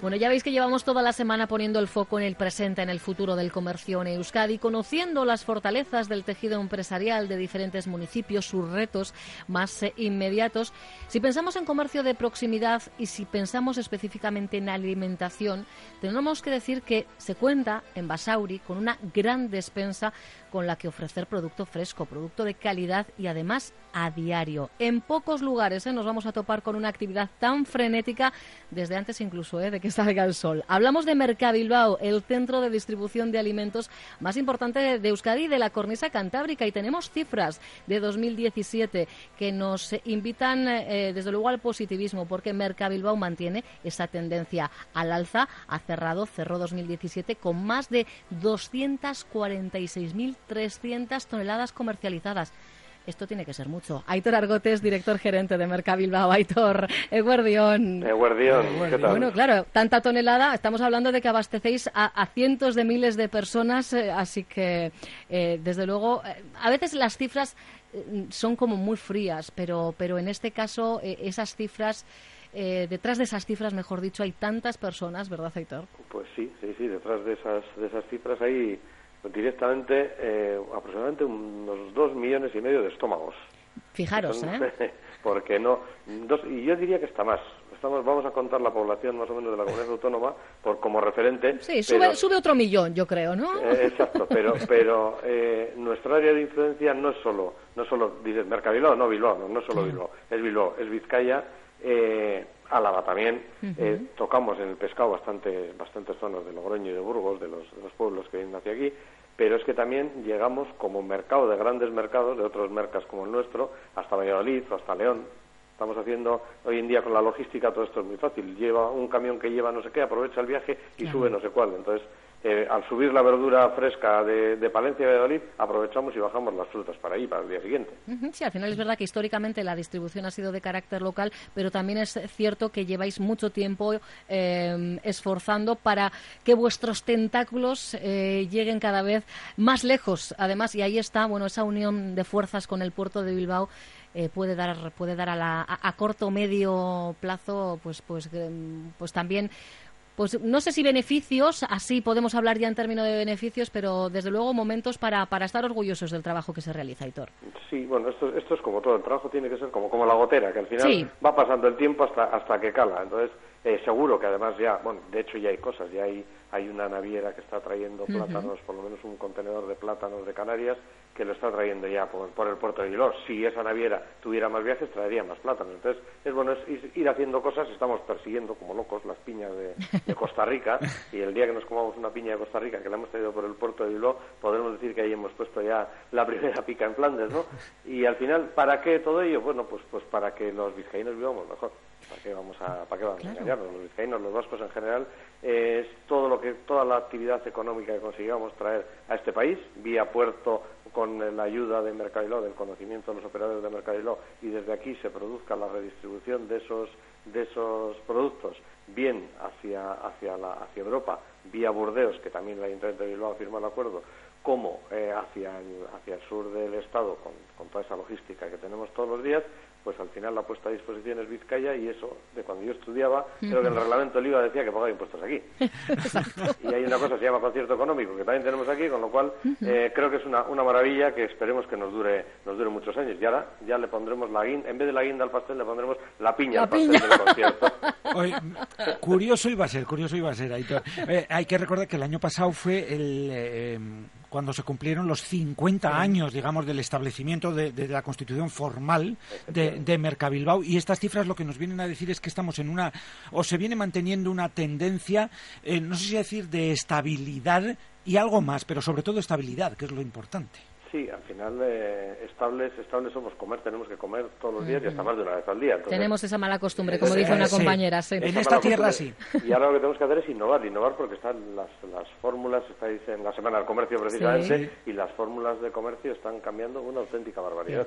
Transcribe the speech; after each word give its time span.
Bueno, 0.00 0.16
ya 0.16 0.30
veis 0.30 0.42
que 0.42 0.50
llevamos 0.50 0.82
toda 0.82 1.02
la 1.02 1.12
semana 1.12 1.46
poniendo 1.46 1.78
el 1.78 1.86
foco 1.86 2.18
en 2.18 2.24
el 2.24 2.34
presente, 2.34 2.80
en 2.80 2.88
el 2.88 3.00
futuro 3.00 3.36
del 3.36 3.52
comercio 3.52 4.00
en 4.00 4.08
Euskadi, 4.08 4.56
conociendo 4.56 5.26
las 5.26 5.44
fortalezas 5.44 6.08
del 6.08 6.24
tejido 6.24 6.58
empresarial 6.58 7.28
de 7.28 7.36
diferentes 7.36 7.86
municipios, 7.86 8.46
sus 8.46 8.70
retos 8.70 9.12
más 9.46 9.82
eh, 9.82 9.92
inmediatos. 9.98 10.72
Si 11.08 11.20
pensamos 11.20 11.56
en 11.56 11.66
comercio 11.66 12.02
de 12.02 12.14
proximidad 12.14 12.82
y 12.96 13.06
si 13.06 13.26
pensamos 13.26 13.76
específicamente 13.76 14.56
en 14.56 14.70
alimentación, 14.70 15.66
tenemos 16.00 16.40
que 16.40 16.50
decir 16.50 16.80
que 16.80 17.06
se 17.18 17.34
cuenta 17.34 17.82
en 17.94 18.08
Basauri 18.08 18.58
con 18.60 18.78
una 18.78 18.96
gran 19.12 19.50
despensa 19.50 20.14
con 20.50 20.66
la 20.66 20.76
que 20.76 20.88
ofrecer 20.88 21.26
producto 21.26 21.66
fresco, 21.66 22.06
producto 22.06 22.44
de 22.44 22.54
calidad 22.54 23.06
y 23.18 23.26
además 23.26 23.74
a 23.92 24.10
diario. 24.10 24.70
En 24.78 25.00
pocos 25.00 25.42
lugares 25.42 25.86
¿eh? 25.86 25.92
nos 25.92 26.06
vamos 26.06 26.26
a 26.26 26.32
topar 26.32 26.62
con 26.62 26.76
una 26.76 26.88
actividad 26.88 27.28
tan 27.38 27.64
frenética 27.66 28.32
desde 28.70 28.96
antes 28.96 29.20
incluso 29.20 29.60
¿eh? 29.60 29.70
de 29.70 29.80
que 29.80 29.89
salga 29.90 30.24
el 30.24 30.34
sol. 30.34 30.64
Hablamos 30.68 31.06
de 31.06 31.14
Mercabilbao, 31.14 31.98
el 32.00 32.22
centro 32.22 32.60
de 32.60 32.68
distribución 32.70 33.30
de 33.32 33.38
alimentos 33.38 33.90
más 34.20 34.36
importante 34.36 34.98
de 34.98 35.08
Euskadi 35.08 35.44
y 35.44 35.48
de 35.48 35.58
la 35.58 35.70
cornisa 35.70 36.10
cantábrica 36.10 36.66
y 36.66 36.72
tenemos 36.72 37.10
cifras 37.10 37.62
de 37.86 38.00
2017 38.00 39.08
que 39.38 39.52
nos 39.52 39.94
invitan 40.04 40.68
eh, 40.68 41.12
desde 41.14 41.32
luego 41.32 41.48
al 41.48 41.60
positivismo 41.60 42.26
porque 42.26 42.52
Mercabilbao 42.52 43.16
mantiene 43.16 43.64
esa 43.84 44.06
tendencia 44.06 44.70
al 44.94 45.12
alza, 45.12 45.48
ha 45.66 45.78
cerrado, 45.78 46.26
cerró 46.26 46.58
2017 46.58 47.36
con 47.36 47.64
más 47.64 47.88
de 47.88 48.06
246.300 48.42 51.24
toneladas 51.26 51.72
comercializadas. 51.72 52.52
Esto 53.06 53.26
tiene 53.26 53.44
que 53.44 53.54
ser 53.54 53.68
mucho. 53.68 54.04
Aitor 54.06 54.34
Argotes, 54.34 54.82
director 54.82 55.18
gerente 55.18 55.56
de 55.56 55.66
Mercabilbao. 55.66 56.30
Aitor, 56.30 56.86
Eguardión. 57.10 58.02
Eguardión, 58.06 58.66
¿qué 58.90 58.98
tal? 58.98 59.10
Bueno, 59.10 59.32
claro, 59.32 59.64
tanta 59.72 60.00
tonelada, 60.00 60.54
estamos 60.54 60.80
hablando 60.80 61.10
de 61.10 61.20
que 61.20 61.28
abastecéis 61.28 61.90
a, 61.94 62.26
cientos 62.26 62.74
de 62.74 62.84
miles 62.84 63.16
de 63.16 63.28
personas, 63.28 63.92
eh, 63.92 64.10
así 64.10 64.44
que, 64.44 64.92
eh, 65.28 65.58
desde 65.62 65.86
luego, 65.86 66.22
eh, 66.24 66.42
a 66.60 66.70
veces 66.70 66.94
las 66.94 67.16
cifras 67.16 67.56
son 68.28 68.54
como 68.54 68.76
muy 68.76 68.96
frías, 68.96 69.50
pero, 69.50 69.94
pero 69.98 70.18
en 70.18 70.28
este 70.28 70.52
caso 70.52 71.00
esas 71.02 71.56
cifras... 71.56 72.06
detrás 72.52 73.18
de 73.18 73.24
esas 73.24 73.46
cifras, 73.46 73.74
mejor 73.74 74.00
dicho, 74.00 74.22
hay 74.22 74.30
tantas 74.30 74.78
personas, 74.78 75.28
¿verdad, 75.28 75.52
Aitor? 75.56 75.86
Pues 76.08 76.28
sí, 76.36 76.52
sí, 76.60 76.72
sí, 76.78 76.86
detrás 76.86 77.24
de 77.24 77.32
esas, 77.32 77.64
de 77.76 77.86
esas 77.86 78.04
cifras 78.08 78.40
hay 78.40 78.78
directamente 79.28 80.14
eh, 80.18 80.60
aproximadamente 80.74 81.24
unos 81.24 81.92
dos 81.94 82.14
millones 82.14 82.54
y 82.54 82.60
medio 82.60 82.82
de 82.82 82.88
estómagos. 82.88 83.34
Fijaros, 83.92 84.42
¿eh? 84.42 84.92
Porque 85.22 85.58
no, 85.58 85.80
dos, 86.06 86.40
y 86.48 86.64
yo 86.64 86.76
diría 86.76 86.98
que 86.98 87.04
está 87.04 87.24
más. 87.24 87.40
Estamos, 87.74 88.04
vamos 88.04 88.24
a 88.24 88.30
contar 88.30 88.60
la 88.60 88.70
población 88.70 89.18
más 89.18 89.28
o 89.30 89.34
menos 89.34 89.52
de 89.52 89.56
la 89.56 89.64
comunidad 89.64 89.90
autónoma 89.90 90.34
por 90.62 90.80
como 90.80 91.00
referente. 91.00 91.58
Sí, 91.60 91.82
sube, 91.82 92.14
sube 92.14 92.36
otro 92.36 92.54
millón, 92.54 92.94
yo 92.94 93.06
creo, 93.06 93.34
¿no? 93.34 93.58
Eh, 93.58 93.86
exacto, 93.86 94.26
pero, 94.26 94.54
pero 94.68 95.18
eh, 95.24 95.74
nuestra 95.76 96.16
área 96.16 96.32
de 96.32 96.42
influencia 96.42 96.94
no 96.94 97.10
es 97.10 97.16
solo, 97.22 97.54
no 97.76 97.84
solo, 97.86 98.16
dices, 98.24 98.46
Mercabilbao, 98.46 98.94
no 98.96 99.08
Bilbao, 99.08 99.38
no, 99.38 99.48
no 99.48 99.60
es 99.60 99.66
solo 99.66 99.84
Bilbao, 99.84 100.10
es 100.30 100.42
Bilbao, 100.42 100.74
es 100.78 100.90
Vizcaya, 100.90 101.44
eh, 101.82 102.46
Álava 102.70 103.04
también. 103.04 103.42
Eh, 103.62 104.00
tocamos 104.16 104.58
en 104.58 104.68
el 104.68 104.76
pescado 104.76 105.10
bastante, 105.10 105.72
bastantes 105.76 106.16
zonas 106.18 106.44
de 106.44 106.52
Logroño 106.52 106.90
y 106.90 106.94
de 106.94 107.00
Burgos, 107.00 107.40
de 107.40 107.48
los, 107.48 107.70
de 107.74 107.82
los 107.82 107.92
pueblos 107.92 108.28
que 108.28 108.38
vienen 108.38 108.54
hacia 108.54 108.72
aquí, 108.72 108.92
pero 109.36 109.56
es 109.56 109.64
que 109.64 109.74
también 109.74 110.22
llegamos 110.24 110.68
como 110.78 111.02
mercado 111.02 111.48
de 111.48 111.56
grandes 111.56 111.90
mercados, 111.90 112.36
de 112.36 112.44
otros 112.44 112.70
mercados 112.70 113.06
como 113.06 113.24
el 113.24 113.32
nuestro, 113.32 113.72
hasta 113.96 114.16
Valladolid 114.16 114.62
o 114.70 114.74
hasta 114.76 114.94
León. 114.94 115.24
Estamos 115.72 115.96
haciendo 115.96 116.42
hoy 116.66 116.78
en 116.78 116.86
día 116.86 117.02
con 117.02 117.14
la 117.14 117.22
logística 117.22 117.72
todo 117.72 117.84
esto 117.84 118.00
es 118.00 118.06
muy 118.06 118.18
fácil. 118.18 118.54
Lleva 118.54 118.90
un 118.90 119.08
camión 119.08 119.38
que 119.38 119.50
lleva 119.50 119.72
no 119.72 119.82
sé 119.82 119.90
qué, 119.90 120.02
aprovecha 120.02 120.42
el 120.42 120.46
viaje 120.46 120.76
y 120.98 121.06
sube 121.06 121.30
no 121.30 121.40
sé 121.40 121.48
cuál. 121.48 121.72
Entonces, 121.74 122.06
eh, 122.42 122.66
al 122.70 122.88
subir 122.88 123.12
la 123.12 123.20
verdura 123.20 123.68
fresca 123.70 124.24
de, 124.24 124.70
Palencia 124.70 125.02
y 125.02 125.06
Valladolid, 125.06 125.40
aprovechamos 125.58 126.16
y 126.16 126.20
bajamos 126.20 126.54
las 126.54 126.66
frutas 126.68 126.96
para 126.96 127.16
ahí, 127.16 127.26
para 127.26 127.42
el 127.42 127.50
día 127.50 127.60
siguiente. 127.60 127.90
Sí, 128.32 128.44
al 128.44 128.50
final 128.50 128.70
es 128.70 128.78
verdad 128.78 128.96
que 128.96 129.04
históricamente 129.04 129.62
la 129.62 129.76
distribución 129.76 130.24
ha 130.24 130.30
sido 130.30 130.50
de 130.50 130.62
carácter 130.62 131.02
local, 131.02 131.32
pero 131.54 131.70
también 131.70 131.98
es 131.98 132.18
cierto 132.28 132.70
que 132.70 132.86
lleváis 132.86 133.20
mucho 133.20 133.50
tiempo 133.50 133.92
eh, 134.28 134.98
esforzando 135.02 135.76
para 135.76 136.12
que 136.42 136.54
vuestros 136.54 137.02
tentáculos 137.02 137.92
eh, 138.00 138.48
lleguen 138.50 138.80
cada 138.80 139.02
vez 139.02 139.22
más 139.58 139.84
lejos. 139.84 140.34
Además, 140.38 140.74
y 140.74 140.80
ahí 140.80 140.98
está, 140.98 141.26
bueno, 141.26 141.44
esa 141.44 141.62
unión 141.64 142.14
de 142.14 142.24
fuerzas 142.24 142.66
con 142.66 142.80
el 142.80 142.92
puerto 142.92 143.22
de 143.22 143.34
Bilbao. 143.34 143.68
puede 144.34 144.56
dar 144.56 144.90
puede 144.92 145.14
dar 145.14 145.28
a, 145.28 145.36
la, 145.36 145.60
a, 145.60 145.88
a 145.88 145.92
corto 145.92 146.32
medio 146.32 147.14
plazo 147.20 147.78
pues 147.80 148.02
pues 148.02 148.28
pues 148.98 149.12
también 149.12 149.50
pues 150.20 150.38
no 150.38 150.60
sé 150.60 150.70
si 150.70 150.82
beneficios, 150.82 151.62
así 151.70 152.02
podemos 152.02 152.34
hablar 152.34 152.58
ya 152.58 152.68
en 152.68 152.74
términos 152.74 153.06
de 153.06 153.16
beneficios, 153.16 153.70
pero 153.70 154.10
desde 154.10 154.30
luego 154.30 154.52
momentos 154.52 154.98
para, 154.98 155.24
para 155.24 155.46
estar 155.46 155.64
orgullosos 155.64 156.10
del 156.10 156.22
trabajo 156.22 156.52
que 156.52 156.60
se 156.60 156.74
realiza, 156.74 157.06
Hitor. 157.06 157.30
Sí, 157.70 157.86
bueno, 157.86 158.10
esto, 158.10 158.28
esto 158.36 158.54
es 158.54 158.60
como 158.60 158.82
todo, 158.82 158.96
el 158.96 159.02
trabajo 159.02 159.30
tiene 159.30 159.48
que 159.48 159.56
ser 159.56 159.70
como, 159.70 159.88
como 159.88 160.04
la 160.04 160.12
gotera, 160.12 160.52
que 160.52 160.58
al 160.58 160.66
final 160.66 161.10
va 161.24 161.34
pasando 161.34 161.68
el 161.68 161.76
tiempo 161.78 162.04
hasta, 162.04 162.24
hasta 162.24 162.60
que 162.60 162.70
cala. 162.70 163.02
Entonces, 163.02 163.30
eh, 163.64 163.80
seguro 163.84 164.18
que 164.18 164.26
además 164.26 164.56
ya, 164.58 164.76
bueno, 164.84 165.00
de 165.10 165.20
hecho 165.20 165.36
ya 165.36 165.50
hay 165.50 165.58
cosas, 165.58 165.90
ya 165.90 166.04
hay, 166.04 166.24
hay 166.50 166.68
una 166.68 166.88
naviera 166.88 167.34
que 167.34 167.42
está 167.42 167.60
trayendo 167.60 168.06
plátanos, 168.06 168.58
por 168.60 168.74
lo 168.74 168.82
menos 168.82 168.98
un 169.04 169.16
contenedor 169.16 169.66
de 169.68 169.74
plátanos 169.74 170.26
de 170.26 170.32
Canarias, 170.32 170.78
que 171.14 171.26
lo 171.26 171.32
está 171.32 171.52
trayendo 171.52 171.86
ya 171.86 172.06
por, 172.06 172.48
el 172.48 172.56
puerto 172.56 172.80
de 172.80 172.88
Vilor. 172.88 173.14
Si 173.26 173.44
esa 173.44 173.62
naviera 173.62 174.02
tuviera 174.22 174.48
más 174.48 174.64
viajes, 174.64 174.90
traería 174.90 175.22
más 175.24 175.38
plátanos. 175.40 175.74
Entonces, 175.74 176.02
es 176.24 176.32
bueno 176.32 176.52
es 176.52 176.96
ir 176.96 177.06
haciendo 177.06 177.42
cosas. 177.42 177.68
Estamos 177.68 178.00
persiguiendo 178.00 178.54
como 178.54 178.72
locos 178.72 179.04
las 179.04 179.18
piñas 179.18 179.52
de, 179.54 179.74
Costa 180.14 180.44
Rica 180.44 180.78
y 181.12 181.20
el 181.20 181.34
día 181.34 181.46
que 181.46 181.52
nos 181.52 181.64
comamos 181.64 181.96
una 181.96 182.10
piña 182.10 182.32
de 182.32 182.38
Costa 182.38 182.58
Rica, 182.58 182.82
que 182.82 182.88
la 182.88 182.96
hemos 182.96 183.10
traído 183.10 183.32
por 183.32 183.44
el 183.44 183.54
puerto 183.54 183.84
de 183.84 183.90
Bilbao, 183.90 184.18
podemos 184.40 184.72
decir 184.72 184.94
que 184.94 185.02
ahí 185.02 185.12
hemos 185.12 185.32
puesto 185.32 185.62
ya 185.62 185.88
la 186.12 186.26
primera 186.26 186.62
pica 186.62 186.84
en 186.84 186.94
Flandes, 186.94 187.32
¿no? 187.32 187.44
Y 187.84 188.04
al 188.04 188.16
final, 188.16 188.50
¿para 188.54 188.80
qué 188.80 188.98
todo 189.00 189.22
ello? 189.22 189.40
Bueno, 189.40 189.64
pues, 189.64 189.82
pues 189.90 190.04
para 190.04 190.34
que 190.34 190.52
los 190.52 190.74
vizcaínos 190.74 191.16
vivamos 191.16 191.48
mejor. 191.48 191.70
¿Para 192.08 192.22
qué 192.22 192.34
vamos 192.34 192.56
a, 192.60 192.84
para 192.86 192.98
qué 192.98 193.04
vamos 193.06 193.24
a 193.24 193.30
engañarnos? 193.30 193.72
Los 193.72 193.82
vizcaínos, 193.82 194.20
los 194.20 194.32
vascos 194.32 194.60
en 194.60 194.70
general, 194.70 195.06
es 195.42 195.86
todo 196.06 196.28
lo 196.28 196.40
que, 196.40 196.54
toda 196.66 196.84
la 196.84 196.96
actividad 196.96 197.46
económica 197.46 197.92
que 197.92 198.00
consigamos 198.00 198.52
traer 198.54 198.84
a 199.08 199.14
este 199.14 199.32
país, 199.32 199.58
vía 199.76 200.10
puerto 200.10 200.62
con 200.92 201.36
la 201.36 201.42
ayuda 201.44 201.82
de 201.82 201.92
Mercadiló, 201.92 202.40
del 202.42 202.54
conocimiento 202.54 203.12
de 203.12 203.18
los 203.18 203.26
operadores 203.26 203.62
de 203.62 203.69
aquí 204.80 204.96
se 204.96 205.10
produzca 205.10 205.54
la 205.54 205.68
redistribución 205.68 206.48
de 206.48 206.56
esos, 206.56 206.88
de 207.26 207.42
esos 207.42 207.96
productos, 208.06 208.56
bien 208.88 209.28
hacia, 209.40 209.92
hacia, 209.92 210.36
la, 210.38 210.54
hacia 210.54 210.82
Europa, 210.82 211.20
vía 211.52 211.70
Burdeos, 211.70 212.18
que 212.20 212.30
también 212.30 212.58
el 212.58 212.64
Ayuntamiento 212.64 213.04
de 213.04 213.10
Bilbao 213.10 213.34
firma 213.34 213.58
el 213.58 213.66
acuerdo, 213.66 214.02
como 214.42 214.80
eh, 214.90 215.12
hacia, 215.14 215.58
el, 215.60 215.86
hacia 215.94 216.14
el 216.14 216.22
sur 216.22 216.50
del 216.52 216.74
Estado, 216.74 217.16
con, 217.16 217.32
con 217.58 217.68
toda 217.68 217.84
esa 217.84 217.94
logística 217.94 218.50
que 218.50 218.56
tenemos 218.56 218.88
todos 218.94 219.10
los 219.10 219.22
días, 219.22 219.44
pues 219.84 219.98
al 219.98 220.08
final 220.10 220.34
la 220.34 220.42
puesta 220.42 220.68
a 220.68 220.72
disposición 220.72 221.20
es 221.20 221.28
Vizcaya 221.28 221.74
y 221.74 221.88
eso, 221.88 222.16
de 222.34 222.42
cuando 222.42 222.64
yo 222.64 222.72
estudiaba, 222.72 223.26
creo 223.40 223.62
que 223.62 223.68
el 223.68 223.74
reglamento 223.74 224.18
del 224.18 224.28
IVA 224.28 224.42
decía 224.42 224.64
que 224.64 224.70
pagaba 224.70 224.90
impuestos 224.90 225.22
aquí. 225.22 225.42
y 226.68 226.74
hay 226.74 226.84
una 226.84 226.96
cosa 226.96 227.14
que 227.14 227.20
se 227.20 227.24
llama 227.24 227.40
concierto 227.40 227.74
económico, 227.74 228.16
que 228.16 228.24
también 228.24 228.44
tenemos 228.44 228.68
aquí, 228.68 228.88
con 228.88 229.00
lo 229.00 229.08
cual 229.08 229.32
eh, 229.62 229.90
creo 229.94 230.10
que 230.10 230.16
es 230.16 230.26
una, 230.26 230.42
una 230.42 230.62
maravilla 230.62 231.14
que 231.14 231.24
esperemos 231.24 231.66
que 231.66 231.76
nos 231.76 231.92
dure, 231.92 232.24
nos 232.44 232.56
dure 232.58 232.70
muchos 232.70 232.96
años. 232.96 233.16
Y 233.20 233.24
ahora 233.24 233.46
ya 233.66 233.78
le 233.78 233.88
pondremos 233.88 234.30
la 234.30 234.44
guinda, 234.44 234.68
en 234.68 234.78
vez 234.78 234.86
de 234.86 234.92
la 234.92 235.02
guinda 235.02 235.24
al 235.24 235.30
pastel, 235.30 235.58
le 235.58 235.64
pondremos 235.64 235.96
la 236.18 236.36
piña 236.36 236.62
al 236.62 236.68
pastel 236.68 237.00
del 237.00 237.18
concierto. 237.18 237.66
curioso 239.00 239.48
iba 239.48 239.64
a 239.64 239.68
ser, 239.68 239.84
curioso 239.86 240.16
iba 240.16 240.30
a 240.30 240.34
ser, 240.34 240.52
eh, 240.52 241.26
hay 241.28 241.44
que 241.46 241.58
recordar 241.58 241.86
que 241.88 241.96
el 241.96 242.02
año 242.02 242.18
pasado 242.18 242.52
fue 242.52 242.92
el... 242.92 243.30
Eh, 243.32 243.78
cuando 244.30 244.52
se 244.52 244.62
cumplieron 244.62 245.06
los 245.06 245.22
50 245.22 246.00
años, 246.00 246.32
digamos, 246.32 246.64
del 246.64 246.78
establecimiento 246.78 247.52
de, 247.52 247.88
la 247.88 248.02
constitución 248.02 248.48
formal 248.48 249.18
de, 249.46 249.80
de, 249.80 249.98
Mercabilbao. 249.98 250.62
Y 250.62 250.76
estas 250.76 251.00
cifras 251.00 251.26
lo 251.26 251.34
que 251.34 251.44
nos 251.44 251.58
vienen 251.58 251.80
a 251.80 251.88
decir 251.88 252.10
es 252.10 252.20
que 252.20 252.28
estamos 252.28 252.58
en 252.60 252.70
una, 252.70 252.92
o 253.32 253.44
se 253.44 253.58
viene 253.58 253.76
manteniendo 253.76 254.30
una 254.30 254.48
tendencia, 254.48 255.30
eh, 255.62 255.80
no 255.80 255.96
sé 255.96 256.04
si 256.04 256.14
decir, 256.14 256.48
de 256.48 256.70
estabilidad 256.70 257.76
y 258.04 258.16
algo 258.16 258.40
más, 258.40 258.64
pero 258.64 258.80
sobre 258.80 259.02
todo 259.02 259.18
estabilidad, 259.18 259.76
que 259.76 259.84
es 259.84 259.90
lo 259.90 260.00
importante. 260.00 260.69
Sí, 260.90 261.08
al 261.08 261.22
final 261.22 261.56
eh, 261.62 262.24
estables, 262.24 262.76
estables 262.76 263.12
somos 263.12 263.32
comer, 263.34 263.60
tenemos 263.60 263.86
que 263.86 263.96
comer 263.96 264.26
todos 264.40 264.54
los 264.54 264.66
días 264.66 264.82
y 264.82 264.86
hasta 264.88 265.02
más 265.04 265.16
de 265.16 265.22
una 265.22 265.36
vez 265.36 265.46
al 265.46 265.60
día. 265.60 265.80
tenemos 265.82 266.22
esa 266.24 266.36
mala 266.36 266.58
costumbre, 266.58 266.98
como 266.98 267.14
dice 267.14 267.32
una 267.32 267.48
compañera. 267.48 268.00
En 268.10 268.36
esta 268.36 268.58
tierra 268.58 268.90
sí. 268.90 269.14
Y 269.44 269.52
ahora 269.52 269.66
lo 269.66 269.72
que 269.74 269.78
tenemos 269.78 269.98
que 269.98 270.04
hacer 270.04 270.18
es 270.18 270.28
innovar, 270.28 270.64
innovar 270.66 270.96
porque 270.96 271.14
están 271.14 271.54
las, 271.54 271.70
las 271.92 272.08
fórmulas, 272.20 272.64
estáis 272.70 273.00
en 273.08 273.22
la 273.22 273.32
Semana 273.32 273.58
del 273.58 273.66
Comercio 273.66 273.98
precisamente, 274.00 274.70
y 274.86 274.92
las 274.92 275.12
fórmulas 275.12 275.60
de 275.60 275.70
comercio 275.70 276.12
están 276.12 276.40
cambiando 276.40 276.82
una 276.82 277.00
auténtica 277.00 277.40
barbaridad. 277.40 277.86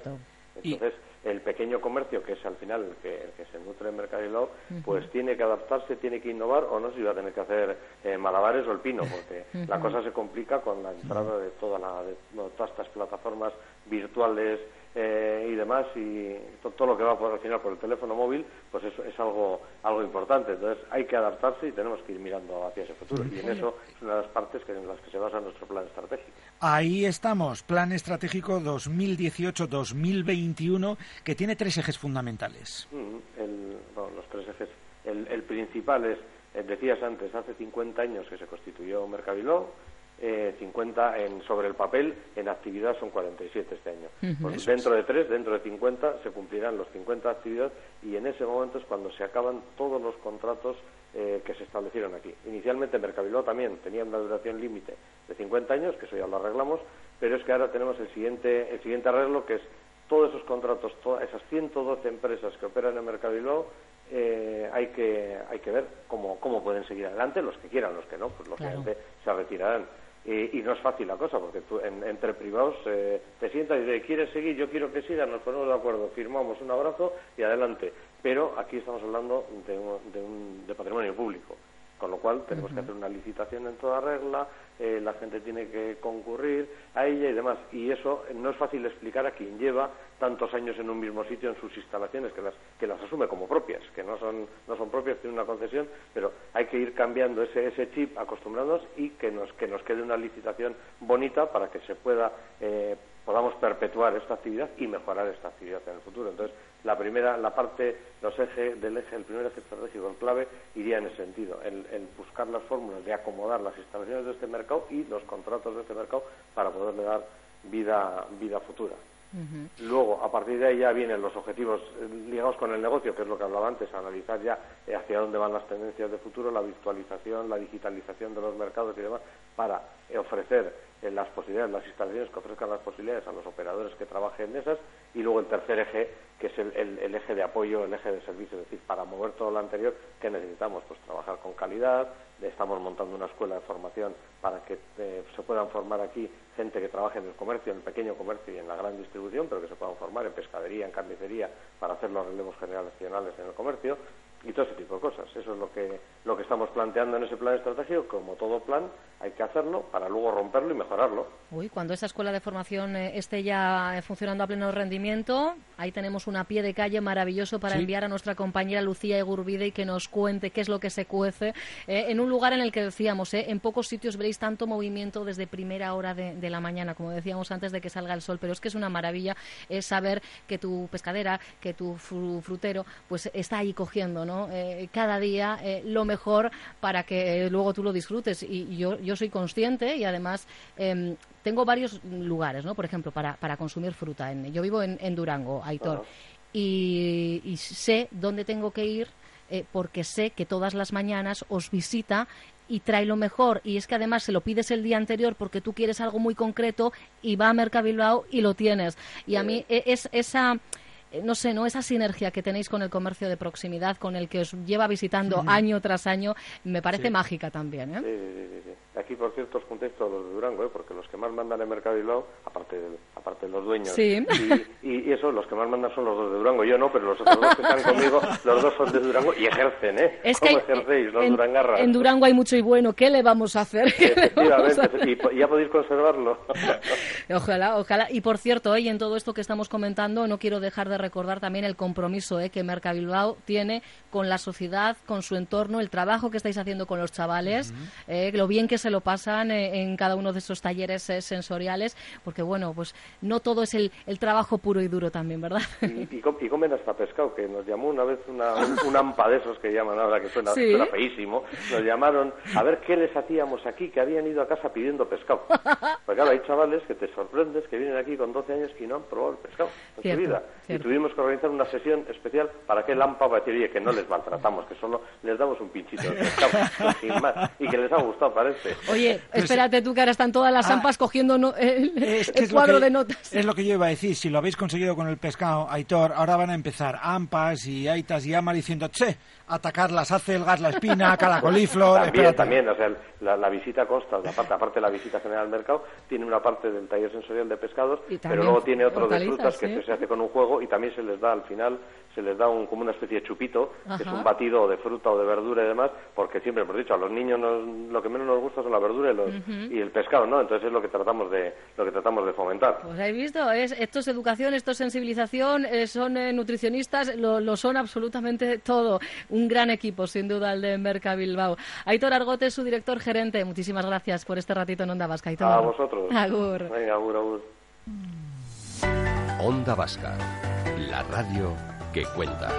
Entonces, 0.55 0.93
el 1.23 1.41
pequeño 1.41 1.79
comercio, 1.79 2.21
que 2.23 2.33
es 2.33 2.45
al 2.45 2.55
final 2.57 2.83
el 2.83 2.95
que, 2.97 3.45
se 3.51 3.59
nutre 3.59 3.89
en 3.89 3.97
Mercadillo, 3.97 4.49
pues 4.83 5.09
tiene 5.11 5.37
que 5.37 5.43
adaptarse, 5.43 5.95
tiene 5.95 6.21
que 6.21 6.29
innovar, 6.29 6.65
o 6.65 6.79
no 6.79 6.89
sé 6.91 6.97
si 6.97 7.03
va 7.03 7.11
a 7.11 7.15
tener 7.15 7.33
que 7.33 7.41
hacer 7.41 7.77
eh, 8.03 8.17
malabares 8.17 8.67
o 8.67 8.71
el 8.71 8.79
pino, 8.79 9.03
porque 9.03 9.45
la 9.67 9.79
cosa 9.79 10.03
se 10.03 10.11
complica 10.11 10.61
con 10.61 10.83
la 10.83 10.91
entrada 10.91 11.37
de, 11.39 11.49
toda 11.51 11.79
la, 11.79 12.03
de 12.03 12.15
todas 12.55 12.71
estas 12.71 12.87
plataformas 12.89 13.53
virtuales 13.85 14.59
eh, 14.95 15.49
y 15.51 15.55
demás, 15.55 15.87
y 15.95 16.35
todo, 16.61 16.85
lo 16.87 16.97
que 16.97 17.03
va 17.03 17.17
por 17.17 17.33
al 17.33 17.39
final 17.39 17.59
por 17.61 17.73
el 17.73 17.79
teléfono 17.79 18.13
móvil, 18.15 18.45
pues 18.71 18.83
eso 18.83 19.03
es 19.03 19.19
algo, 19.19 19.61
algo 19.81 20.03
importante. 20.03 20.53
Entonces 20.53 20.85
hay 20.91 21.05
que 21.05 21.15
adaptarse 21.15 21.67
y 21.67 21.71
tenemos 21.71 21.99
que 22.03 22.11
ir 22.13 22.19
mirando 22.19 22.67
hacia 22.67 22.83
ese 22.83 22.93
futuro. 22.93 23.23
Y 23.31 23.39
en 23.39 23.49
eso 23.49 23.77
es 23.95 24.01
una 24.01 24.15
de 24.15 24.21
las 24.21 24.31
partes 24.31 24.63
que, 24.65 24.73
en 24.73 24.87
las 24.87 24.99
que 24.99 25.09
se 25.09 25.17
basa 25.17 25.39
nuestro 25.39 25.65
plan 25.67 25.85
estratégico. 25.85 26.29
Ahí 26.59 27.05
estamos, 27.05 27.63
Plan 27.63 27.91
Estratégico 27.91 28.59
2018-2021, 28.59 30.97
que 31.23 31.33
tiene 31.35 31.55
tres 31.55 31.77
ejes 31.77 31.97
fundamentales. 31.97 32.87
Mm, 32.91 33.13
los 34.15 34.25
tres 34.29 34.47
ejes. 34.47 34.69
El, 35.03 35.43
principal 35.43 36.05
es, 36.05 36.17
eh, 36.53 36.63
decías 36.63 37.03
antes, 37.03 37.35
hace 37.35 37.53
50 37.55 38.01
años 38.01 38.25
que 38.29 38.37
se 38.37 38.45
constituyó 38.45 39.05
Mercabiló, 39.07 39.71
eh, 40.25 40.55
50 40.57 41.17
en, 41.19 41.41
sobre 41.41 41.67
el 41.67 41.73
papel, 41.75 42.13
en 42.37 42.47
actividad 42.47 42.97
son 42.97 43.09
47 43.09 43.75
este 43.75 43.89
año. 43.89 44.07
Pues 44.41 44.65
dentro 44.65 44.93
de 44.93 45.03
tres, 45.03 45.29
dentro 45.29 45.51
de 45.51 45.59
50, 45.59 46.23
se 46.23 46.31
cumplirán 46.31 46.77
los 46.77 46.87
50 46.93 47.29
actividades 47.29 47.73
y 48.01 48.15
en 48.15 48.27
ese 48.27 48.45
momento 48.45 48.77
es 48.77 48.85
cuando 48.85 49.11
se 49.11 49.25
acaban 49.25 49.61
todos 49.75 50.01
los 50.01 50.15
contratos 50.15 50.77
eh, 51.13 51.41
que 51.45 51.53
se 51.55 51.65
establecieron 51.65 52.15
aquí. 52.15 52.33
Inicialmente 52.47 52.97
Mercabiló 52.99 53.43
también 53.43 53.75
tenía 53.83 54.05
una 54.05 54.17
duración 54.17 54.61
límite 54.61 54.95
de 55.27 55.35
50 55.35 55.73
años, 55.73 55.95
que 55.97 56.05
eso 56.05 56.15
ya 56.15 56.25
lo 56.25 56.37
arreglamos, 56.37 56.79
pero 57.19 57.35
es 57.35 57.43
que 57.43 57.51
ahora 57.51 57.69
tenemos 57.69 57.99
el 57.99 58.07
siguiente, 58.13 58.73
el 58.73 58.81
siguiente 58.81 59.09
arreglo 59.09 59.45
que 59.45 59.55
es 59.55 59.61
todos 60.07 60.29
esos 60.29 60.43
contratos, 60.43 60.93
todas 61.03 61.23
esas 61.23 61.41
112 61.49 62.07
empresas 62.07 62.55
que 62.61 62.65
operan 62.65 62.97
en 62.97 63.03
Mercabiló, 63.03 63.67
eh, 64.09 64.69
hay 64.71 64.87
que 64.87 65.37
hay 65.49 65.59
que 65.59 65.71
ver 65.71 65.85
cómo, 66.07 66.39
cómo 66.39 66.63
pueden 66.63 66.87
seguir 66.87 67.07
adelante, 67.07 67.41
los 67.41 67.57
que 67.57 67.67
quieran, 67.67 67.93
los 67.93 68.05
que 68.05 68.17
no, 68.17 68.29
pues 68.29 68.47
lógicamente 68.47 68.95
se 69.21 69.33
retirarán. 69.33 69.85
Y, 70.25 70.61
no 70.63 70.71
es 70.71 70.79
fácil 70.79 71.07
la 71.07 71.17
cosa, 71.17 71.37
porque 71.37 71.61
tú, 71.61 71.81
entre 71.81 72.33
privados 72.33 72.75
eh, 72.85 73.21
te 73.41 73.49
sientas 73.49 73.77
y 73.77 73.81
dices, 73.81 74.05
¿quieres 74.05 74.29
seguir? 74.29 74.55
Yo 74.55 74.69
quiero 74.69 74.91
que 74.91 75.01
sigas, 75.01 75.27
nos 75.27 75.41
ponemos 75.41 75.67
de 75.67 75.73
acuerdo, 75.73 76.09
firmamos 76.15 76.61
un 76.61 76.71
abrazo 76.71 77.13
y 77.37 77.43
adelante. 77.43 77.91
Pero 78.21 78.53
aquí 78.57 78.77
estamos 78.77 79.03
hablando 79.03 79.45
de, 79.67 79.77
un, 79.77 80.65
de 80.65 80.75
patrimonio 80.75 81.13
público. 81.13 81.57
Con 81.99 82.11
lo 82.11 82.17
cual 82.17 82.43
tenemos 82.47 82.71
que 82.73 82.79
hacer 82.79 82.93
una 82.93 83.07
licitación 83.07 83.67
en 83.67 83.75
toda 83.75 84.01
regla, 84.01 84.47
eh, 84.79 84.99
la 85.01 85.13
gente 85.13 85.39
tiene 85.39 85.67
que 85.67 85.97
concurrir 85.99 86.67
a 86.95 87.05
ella 87.05 87.29
y 87.29 87.33
demás. 87.33 87.57
Y 87.71 87.91
eso 87.91 88.25
no 88.35 88.49
es 88.49 88.57
fácil 88.57 88.85
explicar 88.85 89.25
a 89.25 89.31
quien 89.31 89.57
lleva 89.57 89.89
tantos 90.19 90.53
años 90.53 90.77
en 90.79 90.89
un 90.89 90.99
mismo 90.99 91.23
sitio 91.25 91.49
en 91.49 91.55
sus 91.59 91.75
instalaciones, 91.75 92.31
que 92.33 92.41
las, 92.41 92.53
que 92.79 92.87
las 92.87 93.01
asume 93.01 93.27
como 93.27 93.47
propias, 93.47 93.81
que 93.93 94.03
no 94.03 94.17
son, 94.17 94.47
no 94.67 94.77
son 94.77 94.89
propias, 94.89 95.17
tienen 95.17 95.37
una 95.37 95.45
concesión, 95.45 95.87
pero 96.13 96.31
hay 96.53 96.65
que 96.67 96.77
ir 96.77 96.93
cambiando 96.93 97.43
ese, 97.43 97.67
ese 97.67 97.91
chip, 97.91 98.17
acostumbrándonos 98.17 98.87
y 98.97 99.09
que 99.11 99.31
nos, 99.31 99.51
que 99.53 99.67
nos 99.67 99.83
quede 99.83 100.01
una 100.01 100.17
licitación 100.17 100.75
bonita 101.01 101.51
para 101.51 101.69
que 101.69 101.79
se 101.81 101.95
pueda, 101.95 102.31
eh, 102.61 102.95
podamos 103.25 103.53
perpetuar 103.55 104.15
esta 104.15 104.35
actividad 104.35 104.69
y 104.77 104.87
mejorar 104.87 105.27
esta 105.27 105.49
actividad 105.49 105.81
en 105.87 105.95
el 105.95 106.01
futuro. 106.01 106.29
Entonces, 106.29 106.55
la 106.83 106.97
primera, 106.97 107.37
la 107.37 107.55
parte, 107.55 107.97
los 108.21 108.37
ejes 108.37 108.79
del 108.81 108.97
eje, 108.97 109.15
el 109.15 109.23
primer 109.23 109.45
eje 109.45 109.59
estratégico, 109.61 110.09
el 110.09 110.15
clave, 110.15 110.47
iría 110.75 110.97
en 110.97 111.07
ese 111.07 111.17
sentido, 111.17 111.59
en, 111.63 111.83
buscar 112.17 112.47
las 112.47 112.63
fórmulas 112.63 113.03
de 113.05 113.13
acomodar 113.13 113.61
las 113.61 113.77
instalaciones 113.77 114.25
de 114.25 114.31
este 114.31 114.47
mercado 114.47 114.62
y 114.89 115.03
los 115.05 115.23
contratos 115.23 115.75
de 115.75 115.81
este 115.81 115.93
mercado 115.93 116.23
para 116.53 116.69
poderle 116.69 117.03
dar 117.03 117.25
vida, 117.63 118.25
vida 118.39 118.59
futura. 118.59 118.95
Luego, 119.79 120.23
a 120.23 120.31
partir 120.31 120.59
de 120.59 120.67
ahí 120.67 120.77
ya 120.77 120.91
vienen 120.91 121.19
los 121.19 121.35
objetivos 121.35 121.81
eh, 121.99 122.07
ligados 122.29 122.55
con 122.57 122.71
el 122.71 122.79
negocio, 122.79 123.15
que 123.15 123.23
es 123.23 123.27
lo 123.27 123.35
que 123.35 123.43
hablaba 123.43 123.67
antes, 123.67 123.91
analizar 123.91 124.39
ya 124.43 124.59
eh, 124.85 124.93
hacia 124.93 125.19
dónde 125.19 125.39
van 125.39 125.51
las 125.51 125.67
tendencias 125.67 126.11
de 126.11 126.19
futuro, 126.19 126.51
la 126.51 126.61
virtualización, 126.61 127.49
la 127.49 127.57
digitalización 127.57 128.35
de 128.35 128.41
los 128.41 128.55
mercados 128.55 128.95
y 128.95 129.01
demás, 129.01 129.21
para 129.55 129.81
eh, 130.07 130.19
ofrecer 131.03 131.13
las 131.13 131.27
posibilidades, 131.29 131.71
las 131.71 131.85
instalaciones 131.85 132.29
que 132.29 132.39
ofrezcan 132.39 132.69
las 132.69 132.79
posibilidades 132.79 133.27
a 133.27 133.31
los 133.31 133.45
operadores 133.45 133.93
que 133.95 134.05
trabajen 134.05 134.51
en 134.51 134.57
esas, 134.57 134.77
y 135.13 135.21
luego 135.21 135.41
el 135.41 135.47
tercer 135.47 135.79
eje, 135.79 136.09
que 136.39 136.47
es 136.47 136.57
el, 136.57 137.15
eje 137.15 137.35
de 137.35 137.43
apoyo, 137.43 137.83
el 137.83 137.93
eje 137.93 138.11
de 138.11 138.21
servicio, 138.21 138.57
es 138.57 138.65
decir, 138.65 138.79
para 138.87 139.03
mover 139.03 139.31
todo 139.33 139.51
lo 139.51 139.59
anterior, 139.59 139.93
¿qué 140.21 140.29
necesitamos? 140.29 140.83
Pues 140.87 140.99
trabajar 141.01 141.37
con 141.39 141.53
calidad, 141.53 142.07
estamos 142.41 142.79
montando 142.81 143.15
una 143.15 143.25
escuela 143.25 143.55
de 143.55 143.61
formación 143.61 144.13
para 144.41 144.63
que 144.63 144.77
eh, 144.97 145.23
se 145.35 145.41
puedan 145.43 145.69
formar 145.69 146.01
aquí 146.01 146.29
gente 146.55 146.79
que 146.79 146.89
trabaje 146.89 147.19
en 147.19 147.27
el 147.27 147.33
comercio, 147.33 147.71
en 147.71 147.79
el 147.79 147.83
pequeño 147.83 148.15
comercio 148.15 148.53
y 148.53 148.57
en 148.57 148.67
la 148.67 148.75
gran 148.75 148.97
distribución, 148.97 149.47
pero 149.47 149.61
que 149.61 149.67
se 149.67 149.75
puedan 149.75 149.95
formar 149.97 150.25
en 150.25 150.33
pescadería, 150.33 150.85
en 150.85 150.91
carnicería, 150.91 151.49
para 151.79 151.93
hacer 151.93 152.11
los 152.11 152.25
relevos 152.25 152.55
generacionales 152.59 153.33
en 153.39 153.47
el 153.47 153.53
comercio, 153.53 153.97
y 154.43 154.51
todo 154.51 154.65
ese 154.65 154.75
tipo 154.75 154.95
de 154.95 155.01
cosas. 155.01 155.25
Eso 155.35 155.53
es 155.53 155.59
lo 155.59 155.71
que, 155.71 155.99
lo 156.25 156.35
que 156.35 156.43
estamos 156.43 156.69
planteando 156.69 157.17
en 157.17 157.23
ese 157.23 157.37
plan 157.37 157.55
estratégico. 157.55 158.07
Como 158.07 158.33
todo 158.33 158.59
plan, 158.59 158.89
hay 159.23 159.31
que 159.31 159.43
hacerlo 159.43 159.83
para 159.83 160.09
luego 160.09 160.31
romperlo 160.31 160.73
y 160.73 160.77
mejorarlo. 160.77 161.25
Uy, 161.51 161.69
cuando 161.69 161.93
esa 161.93 162.07
escuela 162.07 162.33
de 162.33 162.41
formación 162.41 162.97
eh, 162.97 163.17
esté 163.17 163.41
ya 163.41 163.97
eh, 163.97 164.01
funcionando 164.01 164.43
a 164.43 164.47
pleno 164.47 164.69
rendimiento, 164.71 165.55
ahí 165.77 165.93
tenemos 165.93 166.27
una 166.27 166.43
pie 166.43 166.61
de 166.61 166.73
calle 166.73 166.99
maravilloso 166.99 167.57
para 167.57 167.77
enviar 167.77 168.03
a 168.03 168.09
nuestra 168.09 168.35
compañera 168.35 168.81
Lucía 168.81 169.17
Egurbide 169.17 169.67
y 169.67 169.71
que 169.71 169.85
nos 169.85 170.09
cuente 170.09 170.51
qué 170.51 170.59
es 170.59 170.67
lo 170.67 170.79
que 170.79 170.89
se 170.89 171.05
cuece 171.05 171.53
eh, 171.87 172.07
en 172.09 172.19
un 172.19 172.29
lugar 172.29 172.51
en 172.51 172.59
el 172.59 172.71
que 172.71 172.83
decíamos, 172.83 173.33
en 173.33 173.59
pocos 173.61 173.87
sitios 173.87 174.17
veréis 174.17 174.39
tanto 174.39 174.67
movimiento 174.67 175.23
desde 175.23 175.47
primera 175.47 175.93
hora 175.93 176.13
de, 176.13 176.49
la 176.49 176.59
mañana, 176.59 176.93
como 176.93 177.11
decíamos 177.11 177.51
antes 177.51 177.71
de 177.71 177.79
que 177.79 177.89
salga 177.89 178.13
el 178.13 178.21
sol, 178.21 178.39
pero 178.41 178.51
es 178.51 178.59
que 178.59 178.67
es 178.67 178.75
una 178.75 178.89
maravilla 178.89 179.35
saber 179.79 180.21
que 180.47 180.57
tu 180.57 180.87
pescadera, 180.91 181.39
que 181.61 181.73
tu 181.73 181.95
frutero, 181.95 182.85
pues 183.07 183.29
está 183.33 183.59
ahí 183.59 183.73
cogiendo, 183.73 184.25
¿no? 184.25 184.32
Eh, 184.51 184.89
cada 184.91 185.19
día 185.19 185.59
eh, 185.61 185.81
lo 185.85 186.05
mejor 186.05 186.51
para 186.79 187.03
que 187.03 187.49
luego 187.49 187.73
tú 187.73 187.83
lo 187.83 187.93
disfrutes. 187.93 188.43
Y 188.43 188.77
yo, 188.77 188.99
yo 188.99 189.15
soy 189.15 189.29
consciente 189.29 189.95
y 189.95 190.03
además 190.03 190.47
em, 190.77 191.15
tengo 191.43 191.65
varios 191.65 192.03
lugares, 192.03 192.65
¿no? 192.65 192.75
Por 192.75 192.85
ejemplo, 192.85 193.11
para, 193.11 193.35
para 193.35 193.57
consumir 193.57 193.93
fruta. 193.93 194.31
En, 194.31 194.51
yo 194.53 194.61
vivo 194.61 194.81
en, 194.81 195.15
Durango, 195.15 195.61
Aitor, 195.63 196.05
y, 196.53 197.55
sé 197.57 198.07
dónde 198.11 198.45
tengo 198.45 198.71
que 198.71 198.85
ir 198.85 199.07
eh, 199.49 199.65
porque 199.71 200.03
sé 200.03 200.29
que 200.29 200.45
todas 200.45 200.73
las 200.73 200.93
mañanas 200.93 201.45
os 201.49 201.69
visita 201.71 202.27
y 202.69 202.79
trae 202.79 203.05
lo 203.05 203.15
mejor. 203.15 203.61
Y 203.63 203.77
es 203.77 203.87
que 203.87 203.95
además 203.95 204.23
se 204.23 204.31
lo 204.31 204.41
pides 204.41 204.71
el 204.71 204.83
día 204.83 204.97
anterior 204.97 205.35
porque 205.35 205.61
tú 205.61 205.73
quieres 205.73 205.99
algo 205.99 206.19
muy 206.19 206.35
concreto 206.35 206.93
y 207.21 207.35
va 207.35 207.49
a 207.49 207.53
Mercabilbao 207.53 208.25
y 208.31 208.41
lo 208.41 208.53
tienes. 208.53 208.97
Y 209.27 209.35
a 209.35 209.43
mí 209.43 209.65
e, 209.67 209.83
es 209.85 210.09
esa 210.11 210.53
eh, 210.53 210.59
no 211.21 211.35
sé, 211.35 211.53
¿no? 211.53 211.65
Esa 211.65 211.81
sinergia 211.81 212.31
que 212.31 212.41
tenéis 212.41 212.69
con 212.69 212.81
el 212.81 212.89
comercio 212.89 213.29
de 213.29 213.37
proximidad, 213.37 213.97
con 213.97 214.15
el 214.15 214.27
que 214.27 214.41
os 214.41 214.53
lleva 214.65 214.87
visitando 214.87 215.43
año 215.45 215.79
tras 215.81 216.07
año, 216.07 216.35
me 216.63 216.81
parece 216.81 217.09
mágica 217.09 217.51
también, 217.51 217.95
¿eh? 217.95 218.01
Sí, 218.01 218.61
sí, 218.65 218.73
Aquí, 218.95 219.15
por 219.15 219.31
cierto, 219.33 219.57
os 219.57 219.63
contesto 219.65 220.05
a 220.05 220.09
los 220.09 220.25
de 220.25 220.33
Durango, 220.33 220.63
¿eh? 220.63 220.69
porque 220.71 220.93
los 220.93 221.07
que 221.07 221.17
más 221.17 221.31
mandan 221.31 221.59
en 221.59 221.67
Mercado 221.67 221.95
Bilbao, 221.95 222.27
aparte 222.45 222.79
de, 222.79 222.97
aparte 223.15 223.47
de 223.47 223.51
los 223.51 223.65
dueños, 223.65 223.97
y, 223.97 224.23
y, 224.83 225.11
eso, 225.11 225.31
los 225.31 225.47
que 225.47 225.55
más 225.55 225.67
mandan 225.67 225.93
son 225.95 226.05
los 226.05 226.15
dos 226.15 226.31
de 226.31 226.37
Durango. 226.37 226.63
Yo 226.63 226.77
no, 226.77 226.91
pero 226.91 227.05
los 227.05 227.19
otros 227.19 227.41
dos 227.41 227.55
que 227.55 227.61
están 227.63 227.81
conmigo, 227.81 228.21
los 228.43 228.61
dos 228.61 228.73
son 228.75 228.91
de 228.91 228.99
Durango 228.99 229.33
y 229.33 229.47
ejercen, 229.47 229.97
¿eh? 229.97 230.19
Es 230.23 230.39
¿Cómo 230.39 230.59
ejercéis, 230.59 231.11
los 231.11 231.23
en, 231.23 231.31
Durangarras? 231.31 231.79
En 231.79 231.91
Durango 231.91 232.25
hay 232.25 232.33
mucho 232.33 232.55
y 232.55 232.61
bueno, 232.61 232.93
¿qué 232.93 233.09
le 233.09 233.23
vamos 233.23 233.55
a 233.55 233.61
hacer? 233.61 233.87
Efectivamente, 233.87 235.09
Y, 235.31 235.39
ya 235.39 235.47
podéis 235.47 235.69
conservarlo. 235.69 236.37
ojalá, 237.33 237.77
ojalá. 237.77 238.07
Y 238.11 238.21
por 238.21 238.37
cierto, 238.37 238.77
y 238.77 238.89
en 238.89 238.99
todo 238.99 239.17
esto 239.17 239.33
que 239.33 239.41
estamos 239.41 239.69
comentando, 239.69 240.27
no 240.27 240.37
quiero 240.37 240.59
dejar 240.59 240.89
de 240.89 240.99
recordar 240.99 241.39
también 241.39 241.65
el 241.65 241.75
compromiso 241.75 242.39
¿eh? 242.39 242.51
que 242.51 242.61
Mercabilbao 242.61 243.37
tiene 243.45 243.81
con 244.11 244.29
la 244.29 244.37
sociedad, 244.37 244.97
con 245.07 245.23
su 245.23 245.35
entorno, 245.35 245.79
el 245.79 245.89
trabajo 245.89 246.29
que 246.29 246.37
estáis 246.37 246.59
haciendo 246.59 246.85
con 246.85 246.99
los 246.99 247.11
chavales, 247.11 247.73
eh, 248.07 248.31
lo 248.33 248.47
bien 248.47 248.67
que 248.67 248.77
se 248.83 248.89
lo 248.89 248.99
pasan 248.99 249.49
eh, 249.49 249.81
en 249.81 249.95
cada 249.95 250.17
uno 250.17 250.33
de 250.33 250.39
esos 250.39 250.61
talleres 250.61 251.09
eh, 251.09 251.21
sensoriales, 251.21 251.95
porque 252.25 252.41
bueno, 252.41 252.73
pues 252.73 252.93
no 253.21 253.39
todo 253.39 253.63
es 253.63 253.73
el, 253.73 253.91
trabajo 254.19 254.57
puro 254.57 254.81
y 254.81 254.89
duro 254.89 255.09
también, 255.09 255.39
¿verdad? 255.41 255.61
Y, 255.81 256.21
comen 256.49 256.73
hasta 256.73 256.93
pescado, 256.93 257.33
que 257.33 257.47
nos 257.47 257.65
llamó 257.65 257.87
una 257.87 258.03
vez 258.03 258.19
una, 258.27 258.53
un, 258.85 258.95
AMPA 258.95 259.29
de 259.29 259.37
esos 259.37 259.57
que 259.59 259.73
llaman 259.73 259.97
ahora, 259.97 260.21
que 260.21 260.29
suena, 260.29 260.51
feísimo, 260.91 261.45
nos 261.71 261.81
llamaron 261.81 262.33
a 262.55 262.61
ver 262.61 262.79
qué 262.81 262.95
les 262.95 263.15
hacíamos 263.15 263.65
aquí, 263.65 263.89
que 263.89 264.01
habían 264.01 264.27
ido 264.27 264.41
a 264.41 264.47
casa 264.47 264.71
pidiendo 264.71 265.07
pescado. 265.07 265.45
Porque 266.05 266.21
claro, 266.21 266.31
hay 266.31 266.41
chavales 266.45 266.83
que 266.83 266.93
te 266.93 267.07
sorprendes 267.15 267.67
que 267.69 267.77
vienen 267.77 267.97
aquí 267.97 268.17
con 268.17 268.33
12 268.33 268.53
años 268.53 268.71
y 268.79 268.85
no 268.85 268.97
han 268.97 269.03
probado 269.03 269.33
el 269.33 269.37
pescado 269.39 269.69
en 269.97 270.11
su 270.11 270.17
vida. 270.19 270.43
Y 270.67 270.77
tuvimos 270.77 271.13
que 271.13 271.21
organizar 271.21 271.49
una 271.49 271.65
sesión 271.65 272.05
especial 272.09 272.51
para 272.67 272.85
que 272.85 272.91
el 272.91 273.01
AMPA 273.01 273.27
va 273.27 273.37
a 273.37 273.39
decir, 273.39 273.71
que 273.71 273.79
no 273.79 273.91
les 273.91 274.07
maltratamos, 274.07 274.65
que 274.65 274.75
solo 274.75 275.01
les 275.23 275.37
damos 275.37 275.59
un 275.61 275.69
pinchito 275.69 276.03
de 276.03 276.17
pescado, 276.17 276.93
sin 277.01 277.21
más, 277.21 277.51
y 277.59 277.67
que 277.67 277.77
les 277.77 277.91
ha 277.91 278.01
gustado, 278.01 278.33
parece. 278.33 278.72
Oye, 278.89 279.19
pues, 279.31 279.43
espérate 279.43 279.81
tú 279.81 279.93
que 279.93 280.01
ahora 280.01 280.11
están 280.11 280.31
todas 280.31 280.53
las 280.53 280.69
ah, 280.69 280.73
AMPAs 280.73 280.97
cogiendo 280.97 281.35
el, 281.57 281.93
cuadro 282.51 282.79
de 282.79 282.89
notas. 282.89 283.33
Es 283.33 283.45
lo 283.45 283.53
que 283.53 283.65
yo 283.65 283.75
iba 283.75 283.87
a 283.87 283.89
decir, 283.89 284.15
si 284.15 284.29
lo 284.29 284.37
habéis 284.37 284.55
conseguido 284.55 284.95
con 284.95 285.07
el 285.07 285.17
pescado, 285.17 285.67
Aitor, 285.69 286.13
ahora 286.15 286.35
van 286.35 286.49
a 286.49 286.55
empezar 286.55 286.99
AMPAs 287.01 287.67
y 287.67 287.87
AITAS 287.87 288.25
y 288.25 288.33
AMAR 288.33 288.55
diciendo, 288.55 288.87
che, 288.89 289.17
atacarlas, 289.47 290.11
hace 290.11 290.35
el 290.35 290.43
gas, 290.43 290.61
la 290.61 290.69
espina, 290.69 291.17
coliflor. 291.41 292.01
También, 292.03 292.35
también, 292.35 292.69
o 292.69 292.75
sea, 292.75 292.89
la, 293.21 293.49
visita 293.49 293.85
consta, 293.85 294.19
la 294.19 294.31
parte, 294.31 294.53
aparte 294.53 294.75
de 294.75 294.81
la 294.81 294.89
visita 294.89 295.19
general 295.19 295.45
al 295.45 295.49
mercado, 295.49 295.83
tiene 296.07 296.25
una 296.25 296.41
parte 296.41 296.71
del 296.71 296.87
taller 296.87 297.11
sensorial 297.11 297.47
de 297.49 297.57
pescados, 297.57 297.99
pero 298.21 298.43
luego 298.43 298.61
tiene 298.61 298.85
otro 298.85 299.07
de 299.07 299.25
frutas 299.25 299.57
que 299.57 299.81
se 299.83 299.91
hace 299.91 300.07
con 300.07 300.21
un 300.21 300.29
juego 300.29 300.61
y 300.61 300.67
también 300.67 300.95
se 300.95 301.03
les 301.03 301.19
da 301.19 301.33
al 301.33 301.43
final, 301.43 301.79
se 302.15 302.21
les 302.21 302.37
da 302.37 302.47
un, 302.47 302.67
como 302.67 302.81
una 302.81 302.91
especie 302.91 303.19
de 303.21 303.27
chupito, 303.27 303.73
que 303.97 304.03
es 304.03 304.09
un 304.09 304.23
batido 304.23 304.67
de 304.67 304.77
fruta 304.77 305.09
o 305.09 305.17
de 305.17 305.25
verdura 305.25 305.63
y 305.63 305.67
demás, 305.67 305.91
porque 306.15 306.39
siempre 306.41 306.63
hemos 306.63 306.75
dicho, 306.75 306.93
a 306.93 306.97
los 306.97 307.11
niños 307.11 307.39
lo 307.39 308.01
que 308.01 308.09
menos 308.09 308.27
nos 308.27 308.39
gusta 308.39 308.62
son 308.63 308.71
la 308.71 308.79
verdura 308.79 309.11
y, 309.11 309.15
los, 309.15 309.29
y 309.71 309.79
el 309.79 309.91
pescado, 309.91 310.25
¿no? 310.25 310.41
Entonces 310.41 310.67
es 310.67 310.73
lo 310.73 310.81
que 310.81 310.87
tratamos 310.87 311.29
de, 311.31 311.53
lo 311.77 311.85
que 311.85 311.91
tratamos 311.91 312.25
de 312.25 312.33
fomentar. 312.33 312.79
Pues 312.81 312.99
habéis 312.99 313.15
visto, 313.15 313.51
es, 313.51 313.71
esto 313.73 313.99
es 313.99 314.07
educación, 314.07 314.53
esto 314.53 314.71
es 314.71 314.77
sensibilización, 314.77 315.65
eh, 315.65 315.87
son 315.87 316.17
eh, 316.17 316.33
nutricionistas, 316.33 317.15
lo, 317.15 317.39
lo 317.39 317.55
son 317.55 317.77
absolutamente 317.77 318.57
todo 318.59 318.99
un 319.29 319.47
gran 319.47 319.69
equipo, 319.69 320.07
sin 320.07 320.27
duda, 320.27 320.53
el 320.53 320.61
de 320.61 320.77
Merca 320.77 321.15
Bilbao. 321.15 321.57
Aitor 321.85 322.13
Argote, 322.13 322.49
su 322.51 322.63
director 322.63 322.99
gerente, 322.99 323.43
muchísimas 323.45 323.85
gracias 323.85 324.25
por 324.25 324.37
este 324.37 324.53
ratito 324.53 324.83
en 324.83 324.89
Onda 324.89 325.07
Vasca. 325.07 325.29
Aitor. 325.29 325.47
A 325.47 325.59
vosotros. 325.59 326.11
Agur. 326.13 326.69
Venga, 326.69 326.93
agur, 326.93 327.15
agur. 327.15 327.41
Onda 329.39 329.75
Vasca, 329.75 330.15
la 330.89 331.03
radio 331.03 331.53
que 331.93 332.03
cuenta. 332.15 332.49